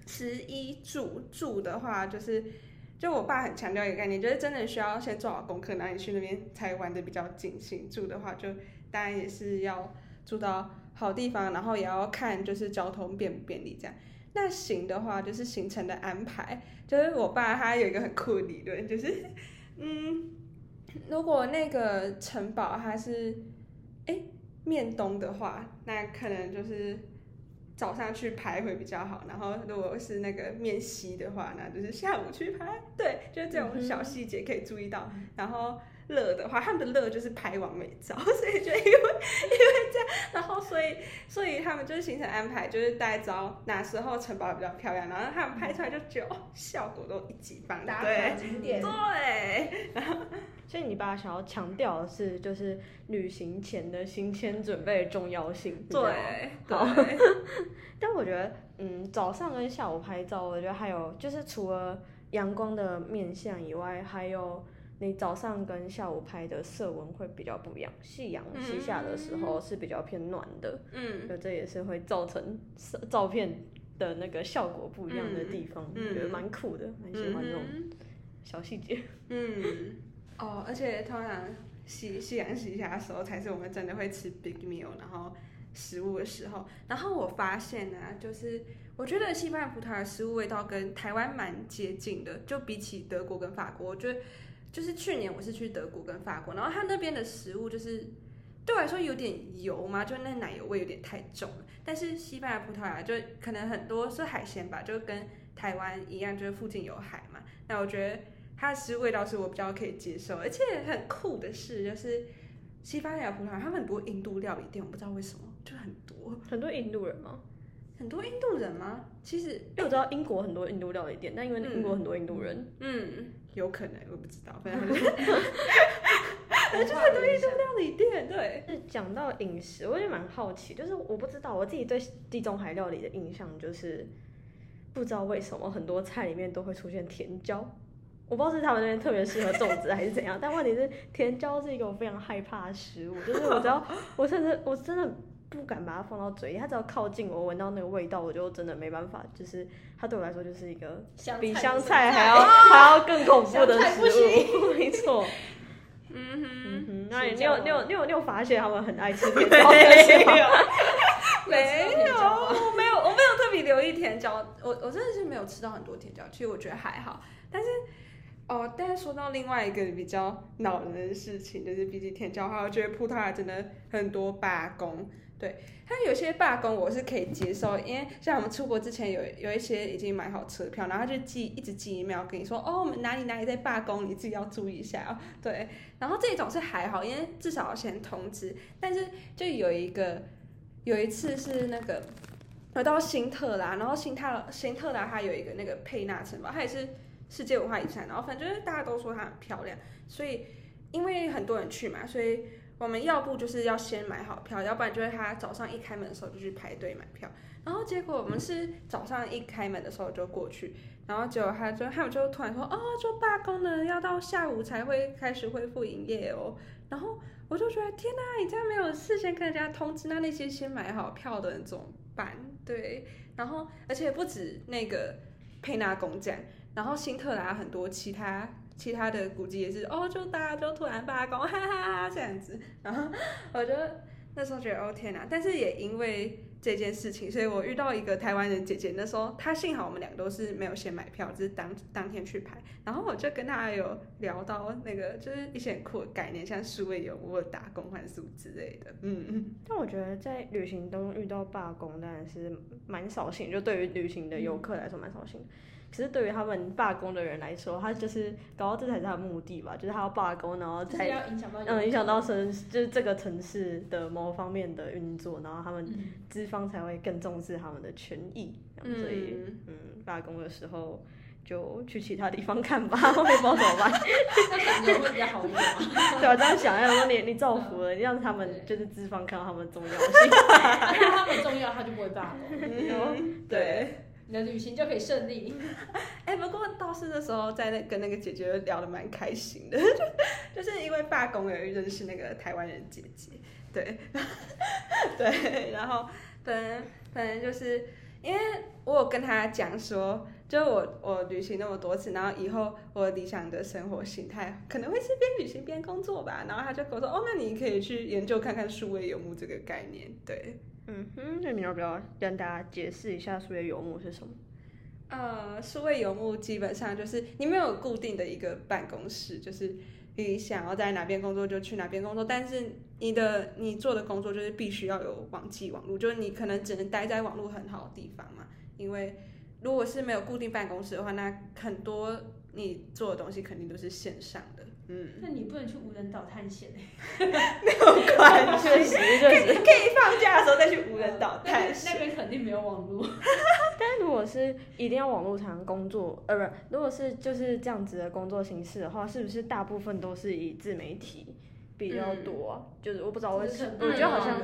[0.08, 2.44] 十一住住的话，就是
[2.98, 7.90] 就我爸很强调一个概念，就是真的需要先做好功课，然后你去那边才玩的比较尽兴。
[7.90, 8.50] 住的话，就
[8.90, 9.94] 当然也是要
[10.26, 13.96] 住到好地方，然后也要看就是交通便不便利这样。
[14.34, 19.24] 那行的话，就是行程的安排，就是我爸他有一个很酷的理论，就是
[19.78, 20.32] 嗯，
[21.10, 23.38] 如果那个城堡它是
[24.08, 24.22] 哎
[24.64, 26.98] 面东的话，那可能就是
[27.76, 29.24] 早上去拍会比较好。
[29.28, 32.82] 然后如果是那个面西的话，那就是下午去拍。
[32.98, 35.12] 对，就是这种小细节可以注意到。
[35.36, 47.86] 然后乐的话，他们的乐就是拍完美照， 所以就因为因为这样，然后所以所以他们就是行程安排，就是大概知道哪时候城堡比较漂亮，然后他们拍出来就觉得哦，效果都一级棒。
[47.86, 49.94] 打卡对景点，对，
[50.66, 55.86] 所以你爸想要强调的是，就是旅行前的行前准备的重要性。
[55.90, 56.02] 对，
[56.68, 57.18] 对，
[58.00, 64.64] 但我觉得，嗯，早上跟下午拍照，我觉得还有就是除了阳光的面相以外，还有
[65.04, 67.92] 你早上跟下午拍的色温会比较不一样。
[68.02, 73.66] 夕阳西下的时候是比较偏暖的，嗯就这也是会造成色照片
[74.00, 77.90] 的那个效果不一样的地方，嗯觉得蛮酷的，蛮喜欢这种嗯
[78.46, 79.04] 小细节。
[79.28, 79.98] 嗯，
[80.40, 81.48] 哦，而且通常
[81.86, 85.34] 夕夕阳西下的时候，才是我们真的会吃 big meal，然后
[85.74, 86.66] 食物的时候。
[86.88, 88.64] 然后我发现呢、就是
[88.96, 94.20] 我觉得西班牙葡萄牙的食物味道跟台湾蛮接近的，就比起德国跟法国，我觉得
[94.74, 98.04] 就是去年我是去德国跟法国，然后它那边的食物就是
[98.66, 101.66] 对我来说有点油嘛，就那奶油味有点太重了。
[101.86, 107.40] 但是西班牙葡萄牙就可能很多是海鲜吧，就跟台湾一样，就是附近有海嘛。
[107.68, 108.20] 那我觉得
[108.58, 112.26] 它的食物味道是我比较可以接受，而且很酷的是，就是
[112.82, 117.40] 西班牙葡萄牙他们很多印度料理店，我不知道为什么就很多很多印度人吗？
[118.00, 119.06] 很多印度人吗？
[119.24, 128.64] 其实因为我知道英国很多印度料理店，但因为嗯英国很多印度人，嗯有可能我不知道，反正 就是就是很多印度料理店对。
[128.68, 134.08] 是讲到饮食，我也蛮好奇，就是我不知道我自己对地中海料理的印象就是，
[134.94, 137.60] 不知道为什么很多菜里面都会出现甜椒，
[138.28, 143.86] 我不知道是他们那边特别适合种植还是怎样，但问题是甜椒是一个我非常害怕的食物，就是我只要
[144.16, 145.14] 我甚至我真的
[145.58, 149.68] 不敢把它放到嘴里，它只要靠近我闻到那个味道，我就真的没办法，就是
[150.00, 151.04] 它对我来说就是一个
[151.40, 155.24] 比香菜还要还要更恐怖的食物，没错。
[156.16, 159.70] 嗯哼，嗯哼，那你有你有你有你有发现他们很爱吃甜椒？
[159.72, 167.70] 没有，有吃到甜椒吗我没有，我没有特别留意甜椒，我我真的是没有吃到很多甜椒，其实我觉得还好，但是。
[168.54, 175.10] 哦，但是说到另外一个比较恼人的事情，就是比起甜椒的话，我觉得葡萄牙真的很多罢工。
[175.40, 185.18] 对，它有些罢工我是可以接受，因为像我们出国之前有有一些已经买好车票，然后他就寄一直寄 email 跟你说，哦，我们哪里哪里在罢工，你自己要注意一下哦。
[185.42, 185.68] 对，
[186.00, 190.22] 然后这种是还好，因为至少要先通知，但是就有一个
[190.86, 192.04] 有一次是那个
[192.74, 196.88] 我到新特拉，然后新特新特拉它有一个那个佩纳城堡，它也是
[197.34, 199.76] 世界文化遗产，然后反正就是大家都说它很漂亮，
[200.08, 200.46] 所以
[200.92, 202.46] 因为很多人去嘛，所以
[202.78, 207.28] 我们要不就是要先买好票，要不然就是他早上一开门的时候就去排队买票，
[207.66, 210.76] 然后结果我们是早上一开门的时候就过去，
[211.08, 216.56] 然后结果他就他们就突然说哦，就罢工了，要到下午才会开始恢复营业哦，
[216.90, 217.20] 然后
[217.50, 221.84] 我就觉得天哪，你这样没有事先跟人家通知，那那些先买好票的人怎么
[222.16, 222.38] 办？
[222.64, 225.16] 对，然后而且不止那个
[225.62, 226.44] 佩纳公站，
[226.74, 233.12] 然后新特拉很多其他其他的古迹也是哦，就大家就突然罢工，哈哈哈这样子，然后
[233.54, 233.74] 我就
[234.36, 249.56] 那时候觉得哦天哪，但是也因为这件事情，所以我遇到一个台湾人姐姐，那时候她幸好我们两个都是没有先买票，只是当当天去排，然后我就跟她有聊到那个就是一些很酷的概念，像数位游牧、打工换宿之类的，嗯嗯。
[249.68, 252.58] 但我觉得在旅行中遇到罢工当然是
[252.88, 255.46] 蛮扫兴，就对于旅行的游客来说蛮扫兴的。
[255.96, 268.56] 可是对于他们罢工的人来说，他就是搞到这才是他的目的吧，就是他要罢工，然后就是才要影响到嗯影响到城就是这个城市的某方面的运作，然后他们嗯资方才会更重视他们的权益。
[268.84, 271.06] 嗯所以嗯，嗯，罢工的时候
[271.46, 273.92] 就去其他地方看吧， 我也不知道怎么办。
[274.50, 276.20] 那感觉会比较好一点嘛。
[276.20, 280.00] 对啊，这样想，要说你你造福了，你让他们就是资方看到他们的重要性。
[280.50, 284.00] 那 他们重要，他就不会罢工，嗯 对。
[284.34, 285.54] 你的旅行就可以顺利。
[286.26, 289.78] 哎、不过倒是那时候在那跟那个姐姐聊得蛮开心的，
[290.56, 293.34] 就是因为罢工而认识那个台湾人姐姐，
[293.72, 293.96] 对，
[295.20, 296.10] 对，然后
[296.44, 296.82] 反正
[297.14, 297.88] 反正就是
[298.24, 298.40] 因为
[298.86, 310.58] 我有跟她讲说，就我我旅行那么多次，然后以后我理想的生活形态可能会是边旅行边工作吧，然后她就跟我说，哦，那你可以去研究看看数位游牧这个概念，对。
[310.88, 314.34] 嗯哼，那你要不要跟大家解释一下数学游牧是什么？
[315.10, 319.76] 呃，数位游牧基本上就是你没有固定的一个办公室，就是
[320.18, 329.16] 你想要在哪边工作就去哪边工作，但是你的你做的工作就是必须要有网际网络，就是你可能只能待在网络很好的地方嘛，因为
[329.62, 332.20] 如果是没有固定办公室的话，那很多
[332.54, 336.70] 你做的东西肯定都是线上的，嗯，那你不能去无人岛探险
[337.20, 339.54] 没有关 确实确实。
[339.56, 341.94] 可以放假的时候再去无人岛探险。
[341.94, 343.04] 那边肯定没有网络。
[343.80, 351.26] 但如果是一定要网络才能工作，呃，不，如果是就是这样子的工作形式的话，是不是大部分都是以自媒体
[351.90, 352.66] 比较多啊？
[352.82, 354.40] 就是我不知道为什么，我觉得好像，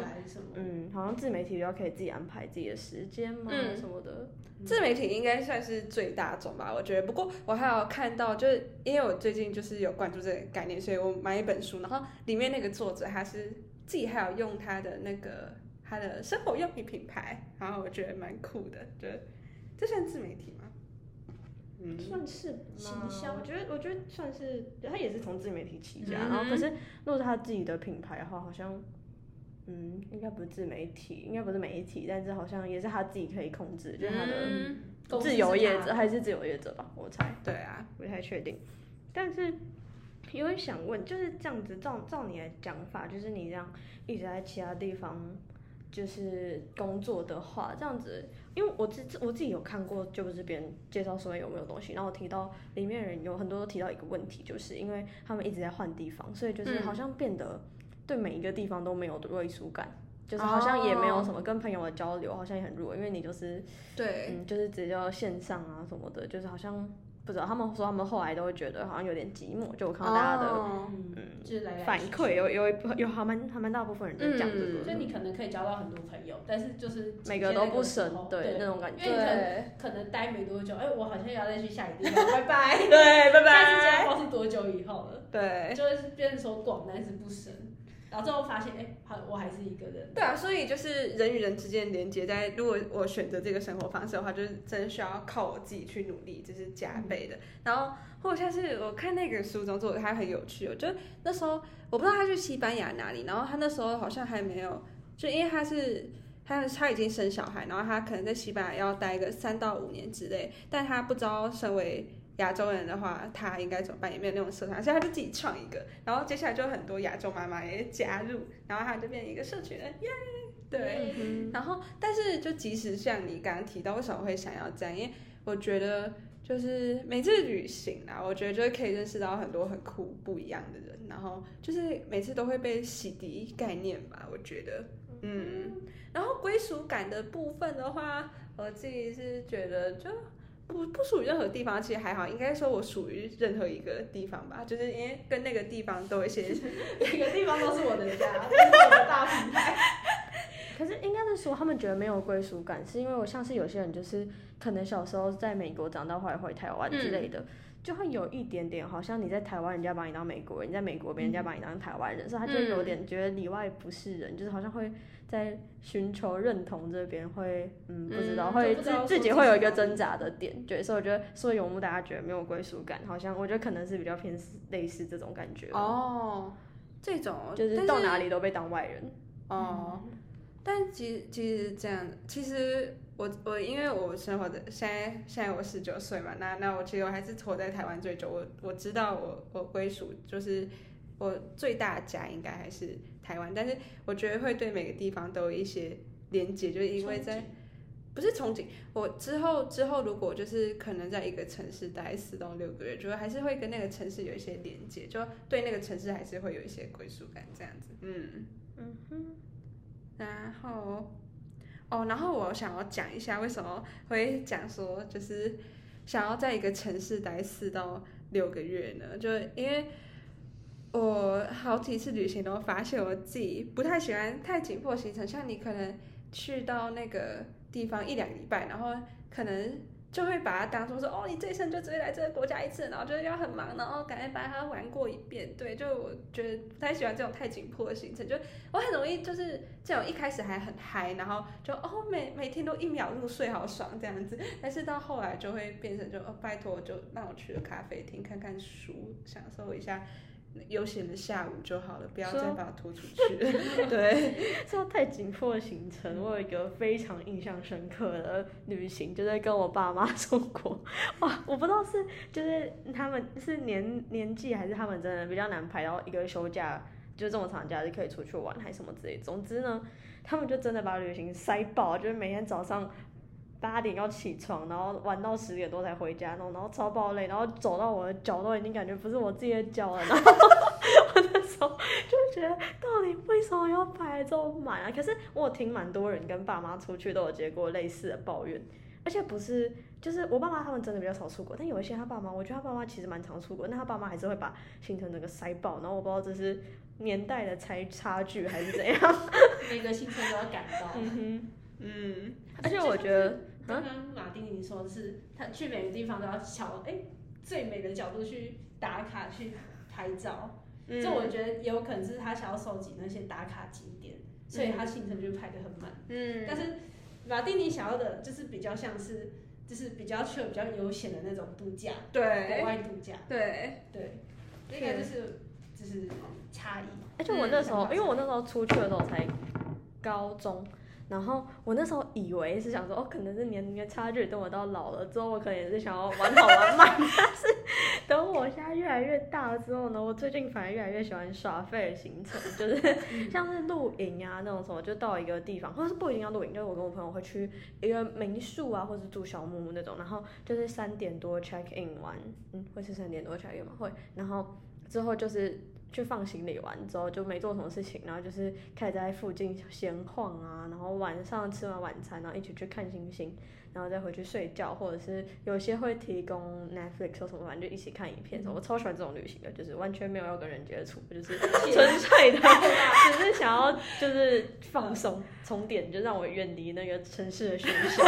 [0.55, 4.29] 嗯，好像自媒体比较可以自己安排自己的时间嘛，嗯什么的。
[4.65, 7.07] 自媒体应该算是最大众吧，我觉得。
[7.07, 13.53] 不过我还有看到，就是因为我最近就是有关注这个概念，所以我买一本书，然后里面那个作者他是
[13.85, 19.07] 自己还有用他的那个他的生活用品品牌，然后我觉得蛮酷的，就
[19.77, 20.58] 这算自媒体吗？
[21.81, 22.57] 嗯，算是吗？
[22.77, 23.33] 行销。
[23.33, 26.29] 我觉得，我觉得算是，他也是从自媒体起家，嗯。
[26.29, 28.81] 然后可是如果是他自己的品牌的话，好像，
[29.67, 38.59] 嗯，应该不是自媒体，应该不是媒体，但是好像也是他自己可以控制，就是他的自由业者还是自由业者吧，我猜，对啊，不太确定。
[39.13, 39.53] 但是
[40.33, 43.71] 有点想问，就是这样子，照照你的讲法，就是你这样
[44.05, 45.35] 一直在其他地方
[45.91, 57.61] 就是工作的话，这样子，因为我自我自己有看过，就是别人介绍说有没有东西，然后我提到里面人有很多都提到一个问题，就是因为他们一直在换地方，所以就是嗯好像变得
[58.05, 59.91] 对每一个地方都没有归属感。
[60.27, 63.63] 就是好像也没有什么跟朋友的交流，好像也很弱，因为你就是
[63.95, 66.87] 对，嗯，就是只要线上啊什么的，就是好像
[67.29, 70.87] 不知道，他们说他们后来都会觉得好像有点寂寞，就我看到大家的、哦。
[70.89, 79.05] 嗯，嗯就是来来反馈，有有一部有还蛮还蛮大部分人在讲这嗯个，所以你可能可以交到很多朋友，但是就是每个都不深深，对那种感觉。
[79.05, 79.35] 因为你可。
[79.35, 82.41] 能可能待没多久，哎、我好像要再去下一个地方，拜。
[82.41, 82.77] 拜。
[82.89, 83.51] 对，拜拜。
[83.51, 84.05] 下次见拜。
[84.05, 87.53] 不知道是多久以后了，对，就是变成说广但是不深，
[88.09, 90.11] 然后最后发现，哎、好，我还是一个人。
[90.13, 97.37] 对啊，所以就是人与人之间的连接，在如果我选择这个生活方式的话，就是真的需要靠我自己去努力，这是加倍的。
[97.63, 100.87] 然后或者像是我看那个书中做的，他很有趣哦，就
[101.23, 104.83] 那时候我不知道他去西班牙哪里，然后他那时候好像还没有，
[105.17, 106.09] 就因为他是。
[106.45, 120.09] 他他已经生小孩，然后他可能在西班牙要待个三到五年之类，但他不知道身为亚洲人的话，他应该怎么办，也没有那种社团，所以他就自己创一个，然后接下来就很多亚洲妈妈也加入，然后他就变成一个社群人，耶！
[120.69, 124.95] 对，嗯然后，但是就即使像你刚刚提到，为什么会想要这样？
[124.95, 134.85] 因为我觉得就是每次旅行啊，我觉得就是可以认识到很多很酷不一样的人，然后就是每次都会被洗涤概念吧，我觉得，
[135.23, 135.81] 嗯。
[136.13, 140.09] 然后归属感的部分的话，我自己是觉得就。
[140.69, 146.43] 不不属于任何地方，其实还好，应该说我属于任何一个地方吧，就是因为跟那个地方都有一些
[147.01, 148.55] 每个地方都是我的家， 都是
[148.85, 149.75] 我的大平台。
[150.77, 154.25] 可是应该是说他们觉得没有归属感，是因为我像是有些人就是
[154.59, 157.43] 可能小时候在美国长大，后来回台湾之类的。
[157.81, 164.91] 就会有一点点，好像你在台湾，人家把你当美国人；你在美国，别人家把你当台湾人，所以他就有点觉得里外不是人，就是好像会
[165.29, 174.37] 在寻求认同这边会，嗯，不知道，嗯会自自己会有一个挣扎的点，对，所以我觉得说游牧大家觉得没有归属感，好像我觉得可能是比较偏
[174.71, 176.51] 类似这种感觉，哦，
[177.01, 179.11] 这种就是到哪里都被当外人，
[179.49, 180.01] 哦，
[180.63, 190.67] 但其其实这样，其实我我因为我生活的现在现在我十九岁嘛，那那我其实我还是活在台湾最久，我我知道我我归属就是
[191.19, 192.97] 我最大的家应该还是
[193.29, 195.95] 台湾，但是我觉得会对每个地方都有一些
[196.31, 197.43] 连接，就是因为在
[198.15, 208.47] 不是憧憬，我之后之后如果就是可能在一个城市待四到六个月，就还是会跟那个城市有一些连接，就对那个城市还是会有一些归属感这样子，嗯。
[208.81, 209.35] 嗯哼，
[210.17, 211.13] 然后，
[211.89, 215.57] 哦，然后我想要讲一下为什么会讲说，就是
[216.05, 219.17] 想要在一个城市待四到六个月呢？
[219.17, 219.85] 就因为
[220.91, 225.97] 我好几次旅行都发现我自己不太喜欢太紧迫行程，像你可能
[226.31, 228.93] 去到那个地方一两礼拜，然后
[229.29, 229.79] 可能。
[230.11, 235.55] 就会把它当做是哦，你这一生就只会来这个国家一次，然后就要很忙，然后赶快把它玩过一遍。
[235.55, 238.35] 对，就我觉得不太喜欢这种太紧迫的行程，就
[238.71, 244.35] 我很容易就是这种一开始还很嗨，然后就哦每每天都一秒入睡，好爽这样子。
[244.59, 250.03] 但是到后来就会变成就哦拜托，就让我去个咖啡厅看看书，享受一下
[250.67, 253.37] 悠闲的下午就好了，不要再把它拖出去。
[253.89, 254.35] 对，
[254.67, 260.79] 这太紧迫的行程，我有一个非常印象深刻的旅行，就是跟我爸妈 出国。
[261.19, 266.83] 哇，我不知道是就是他们是年年纪，还是他们真的比较难排到一个休假，
[267.15, 269.17] 就是这种长假就可以出去玩，还是什么之类。
[269.19, 269.81] 总之呢，
[270.23, 272.89] 他们就真的把旅行塞爆，就是每天早上。
[273.59, 280.31] 八点要起床，然后玩到十点多才回家，然后然后超爆累，然后走到我的脚都已经感觉不是我自己的脚了，然后
[281.15, 284.91] 我那时候就觉得到底为什么要排这么满啊？
[284.95, 288.61] 可是我有听蛮多人跟爸妈出去都有接过类似的抱怨，
[289.03, 296.63] 而且不是就是我爸妈他们真的比较少出国，但有一些他爸妈，我觉得他爸妈其实蛮常出国，那他爸妈还是会把行程整个塞爆，然后我不知道这是
[296.99, 298.95] 年代的差差距还是怎样。
[299.69, 300.91] 每个行程都要赶到。
[300.95, 306.95] 嗯哼，嗯，而且我觉得刚刚马丁尼说的是，他去每个地方都要瞧哎、
[307.43, 309.53] 最美的角度去打卡去
[309.89, 310.55] 拍照。
[310.91, 314.15] 嗯这我觉得也有可能是他想要收集那些打卡景点，
[314.47, 315.91] 所以他行程就排的很满。
[316.07, 316.79] 嗯，但是
[317.27, 319.33] 马丁尼想要的就是比较像是
[319.67, 324.17] 就是比较 chill、比较悠闲的那种度假，对国外度假，对，对，
[324.73, 325.39] 应该就是
[325.75, 326.09] 就是
[326.51, 326.85] 差异。
[327.19, 329.27] 而且我那时候，嗯因为我那时候出去的时候才
[330.01, 330.65] 高中，
[331.09, 336.87] 然后我那时候以为是想说，哦，可能是年龄的差距，等我到老了之后，我可能也是想要玩好玩慢。
[336.97, 337.47] 但是
[338.07, 347.49] 等我现在越来越大了之后呢，我最近反而越来越喜欢耍废的行程，就是像是露营啊那种什么，就到一个地方，或者是不一定要露营，就是我跟我朋友会去
[347.81, 352.15] 一个民宿啊，或者是住小木屋那种，然后就是三点多 check in 完，
[352.53, 353.71] 嗯，会是三点多 check in 吗？
[353.79, 354.45] 会，然后
[354.87, 355.59] 之后就是
[355.91, 363.35] 去放行李完之后就没做什么事情，然后就是开始在附近闲晃啊，然后晚上吃完晚餐，然后一起去看星星，
[363.73, 368.53] 然后再回去睡觉，或者是有些会提供 Netflix 或什么，反正就一起看影片什么。
[368.55, 372.39] 我超喜欢这种旅行的，就是完全没有要跟人接触，就是纯粹的，
[373.11, 378.03] 只是想要就是放松充电，就让我远离那个城市的喧嚣。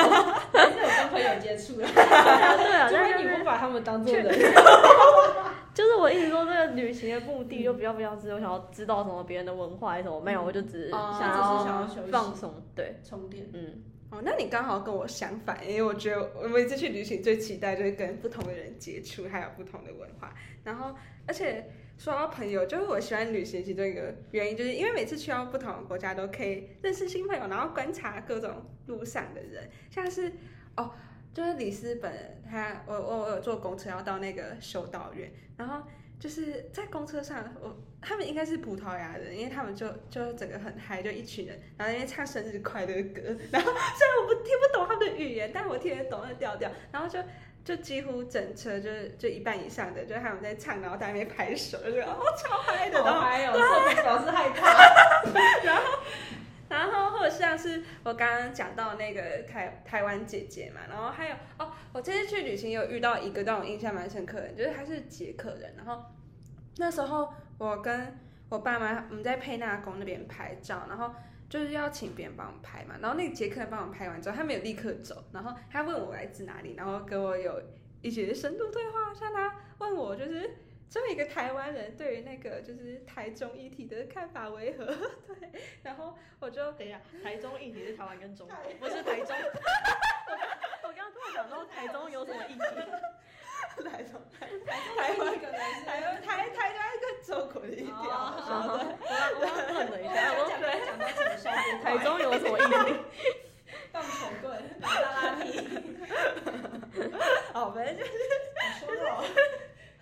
[0.53, 4.27] 还是有跟朋友接触的， 对啊，但是你不把他们当做人。
[5.74, 13.49] 就是我一直说这个旅行的目的就比较比较是我想要知道什么别人的文化还是什么，没有，我就只是哦想只是想要放松，对，充电。
[13.53, 20.34] 嗯，哦，那你刚好跟我相反，因为我觉得我每次去旅行最期待就是跟不同的人接触，还有不同的文化。
[20.63, 20.93] 然后，
[21.26, 28.51] 而且说到朋友，就是我喜欢旅行其中一个原因，就是因为每次去到不同的国家都可以认识新朋友，然后观察各种
[28.88, 30.32] 路上的人，像是
[30.76, 30.91] 哦，
[31.34, 35.82] 就是里斯本，他我我我有坐公车要到那个修道院，然后。
[36.21, 43.21] 就是在公车上，我他们应该是葡萄牙人，因为他们就就整个很嗨，就一群人，然后因为唱生日快乐歌，
[43.51, 47.17] 然后虽然我不听不懂他们的语言，但我听得懂那调调，然后就
[47.65, 54.67] 就几乎整车就是就一半以上的，就是他们在唱，然后在那边拍手，就哦超嗨的，然后还有哦，这个表示害怕。
[55.65, 55.84] 然后
[56.69, 66.03] 然后或者像是我刚刚讲到那个台台湾姐姐嘛，然后还有哦，我这次去旅行有遇到一个让我印象蛮深刻的，就是他是捷克人，然后
[66.78, 68.19] 那时候我跟
[68.49, 71.13] 我爸妈我们在佩纳宫那边拍照，然后
[71.47, 77.61] 就是要请别人帮我拍嘛，然后那个捷克人帮我拍完之后，他没有立刻走，然后他问我来自哪里，然后跟我有
[78.01, 80.49] 一些深度对话，像他问我就是。
[80.91, 84.85] 作为一个台湾人，对于那个就是台中议题的看法为何？
[85.25, 85.49] 对，
[85.83, 89.33] 然后我就等一下，台中议题是台湾跟中国，不是台中。
[90.83, 92.59] 我刚我刚刚突然想到台中有什么议题？
[93.89, 94.47] 台中台
[94.97, 98.37] 台湾可能是台湾台台湾跟中国的一条，哦
[98.99, 101.79] 我刚我刚愣了一下，我讲到讲到什么效果？
[101.81, 102.61] 台中有什么议
[102.91, 102.99] 题？
[103.93, 105.47] 棒球棍、拉拉皮，
[107.53, 109.23] 哦，反正就是你说了，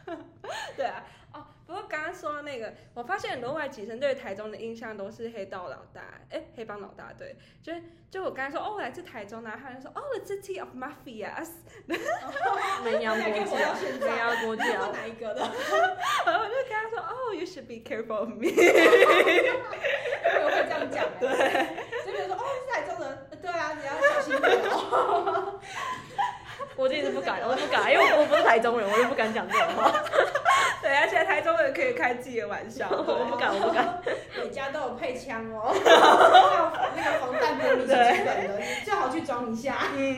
[0.76, 1.04] 对啊，
[1.34, 11.50] 哦，不过刚刚说到那个，我发现很多外籍生对台中的印象都是黑道老大，哎，黑帮老大，对，就是就我刚才说，哦，我来自台中，然后他就说，哦，the city of mafias，
[12.84, 14.80] 南洋国家，南洋国你是家。
[14.92, 15.42] 哪一个的？
[16.26, 18.50] 然后我就跟他说，哦，you should be careful of me，
[20.42, 21.06] 我会这样讲。
[21.20, 21.30] 对，
[22.06, 25.29] 就比如说，哦，是台中人，对啊，你要小心一点哦。
[26.80, 29.92] 我自己是不敢，我是不敢，因为我不是台中人，我就不敢讲这种话。
[30.82, 34.02] 对，而且台中人可以开自己的玩笑， 我不敢，我不敢。
[34.42, 35.76] 每家都有配枪哦，
[36.96, 39.76] 那个防弹玻璃是基本的，你最好去装一下。
[39.94, 40.16] 嗯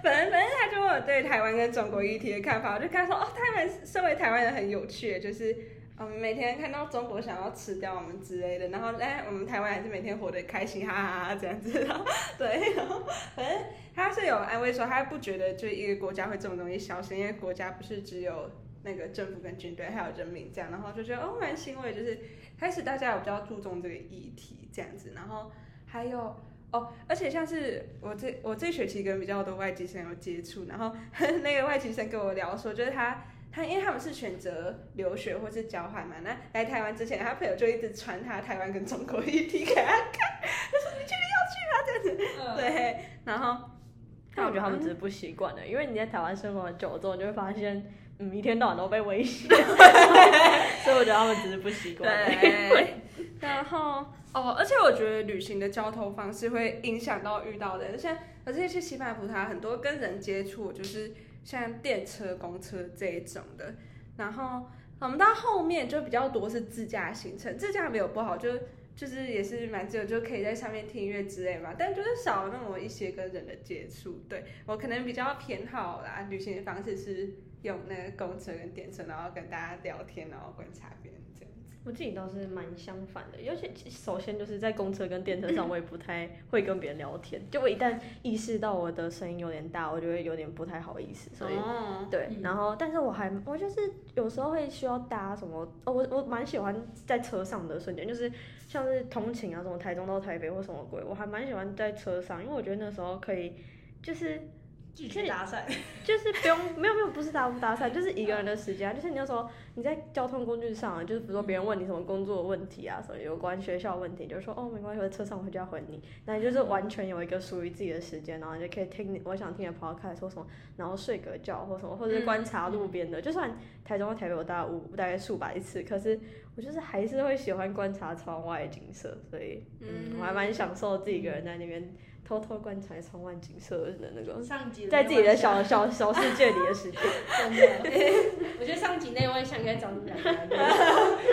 [0.00, 5.54] 反正反正他就问我对台湾跟中国议题的看法，我就跟他说，哦，他们身为台湾人很有趣，就是
[6.00, 12.04] 我们每天看到中国想要吃掉我们之类的，然后哎，我们台湾还是每天活得开心，哈哈哈这样子，然后
[12.38, 13.02] 对，然后
[13.34, 18.50] 反正他是有安慰说，他不觉得就一个国家会这么容易消失，因为国家不是只有
[18.84, 22.18] 那个政府跟军队，还有人民这样，然后就觉得哦蛮欣慰，就是
[22.58, 25.50] 开始大家有比较注重这个议题这样子，然后
[25.86, 26.36] 还有。
[26.70, 30.94] 哦，而且像是我这我这学期跟比较多外籍生有接触，然后
[31.42, 41.74] 那个外籍生跟我聊说，就是他他因为他们是选择留学或是交换嘛，那来台湾之前，他朋友就一直传他台湾跟中国议题给他看，他说你确定要去吗？
[41.86, 43.70] 这样子，对，然后
[44.34, 49.48] 但我觉得他们只是不习惯的，因为你在台湾生活久了之后，你就会发现，嗯，一天到晚都被威胁，
[50.84, 52.10] 所以我觉得他们只是不习惯。
[52.26, 52.94] 对，
[53.40, 61.12] 然后哦，而且我觉得旅行的交通方式会影响到遇到的人，像我这次去西班牙葡萄牙，很多跟人接触，就是
[61.44, 63.74] 像电车、公车这一种的。
[64.16, 64.66] 然后
[64.98, 68.58] 我们到后面就比较多是自驾行程，自驾没有不好，就
[68.96, 71.74] 就是也是蛮自由，就可以在上面听音乐之类嘛。
[71.78, 74.20] 但就是少了那么一些跟人的接触。
[74.28, 77.30] 对我可能比较偏好啦，旅行的方式是
[77.62, 81.17] 用那个公车跟电车，然后跟大家聊天，然后观察别人。
[81.88, 87.40] 我自己倒是蛮相反的，尤其首先就是在公车跟电车上，我也不太会跟别人聊天。
[87.50, 91.34] 就我一旦意识到我的声音有点大，我就会有点不太好意思。
[91.34, 96.76] 所以、哦，对，嗯然后但是我还我就是有时候会需要搭什么，哦，我我蛮喜欢
[97.06, 98.30] 在车上的瞬间，就是
[98.66, 103.54] 像是通勤啊，什么台中到台北或什么鬼，我还蛮喜欢在车上，因为我觉得那时候可以
[104.02, 104.38] 就是
[105.06, 105.62] 拒绝搭讪，
[106.02, 108.92] 就是不用，没有没有，不是搭不搭讪，就是一个人的时间啊。
[108.92, 116.02] 就是你那时候你在交通工具上啊，就是比如说别人问你什么工作问题啊，什么有关学校问题，你就说哦没关系，我在车上我回家回你。
[116.26, 120.46] 那你就是完全有一个属于自己的时间，然后你就可以听你我想听的 podcast 或什么，
[120.76, 123.22] 然后睡个觉或什么，或者是观察路边的。
[123.22, 126.18] 就算台中和台北我搭五大概数百次，可是
[126.56, 131.94] 我就是还是会喜欢观察窗外的景色，所以嗯，我还蛮享受自己一个人在那边
[132.28, 134.42] 偷偷观察窗外景色的那个。
[134.42, 135.62] 上集在自己的小。
[135.62, 137.00] 小小小世界里的时间。
[137.38, 137.90] 真的，
[138.60, 140.56] 我觉得上集那位想应该找你们两个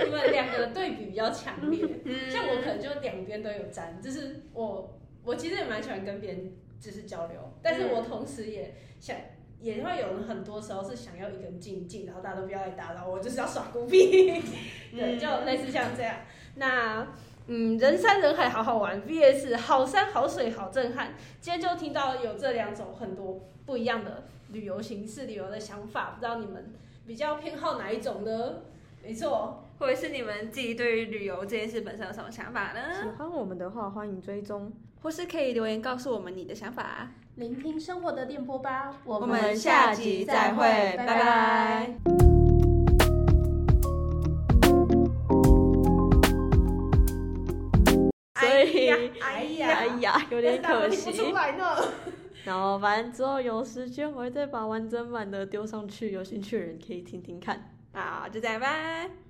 [0.05, 1.85] 你们两个的对比比较强烈。
[2.05, 9.17] 嗯像我可能就两边都有沾，就是我我其实也蛮喜欢跟别人就是交流，但是我同时也想。
[9.61, 14.31] 也会有很多时候是想要一个人静静，然后大家都不要来打扰我，就是要耍孤僻，
[14.95, 16.17] 对，就类似像这样。
[16.55, 17.07] 那
[17.47, 21.13] 嗯，人山人海好好玩，VS 好山好水好震撼。
[21.39, 26.73] 今天就听到有这两种很多不一样的旅游形式、旅游的想法，不知道你们
[27.05, 28.55] 比较偏好哪一种呢？
[29.03, 33.13] 没错，或者是你们自己对于旅游这件事本身有什么想法呢喜呢？
[33.17, 34.71] 欢我们的话，欢迎追踪。
[35.03, 37.11] 或是可以留言告诉我们你的想法。
[37.35, 38.95] 聆听生活的电波吧。
[39.03, 42.34] 我我们下集再会，拜拜。
[48.55, 48.89] 所以，
[49.19, 51.33] 哎呀，哎呀，有点可惜。
[52.43, 57.75] 然后反正之后有时间我会再把完整版的丢上去，有兴趣的人可以听听看。
[57.93, 59.24] 好，就这样，拜。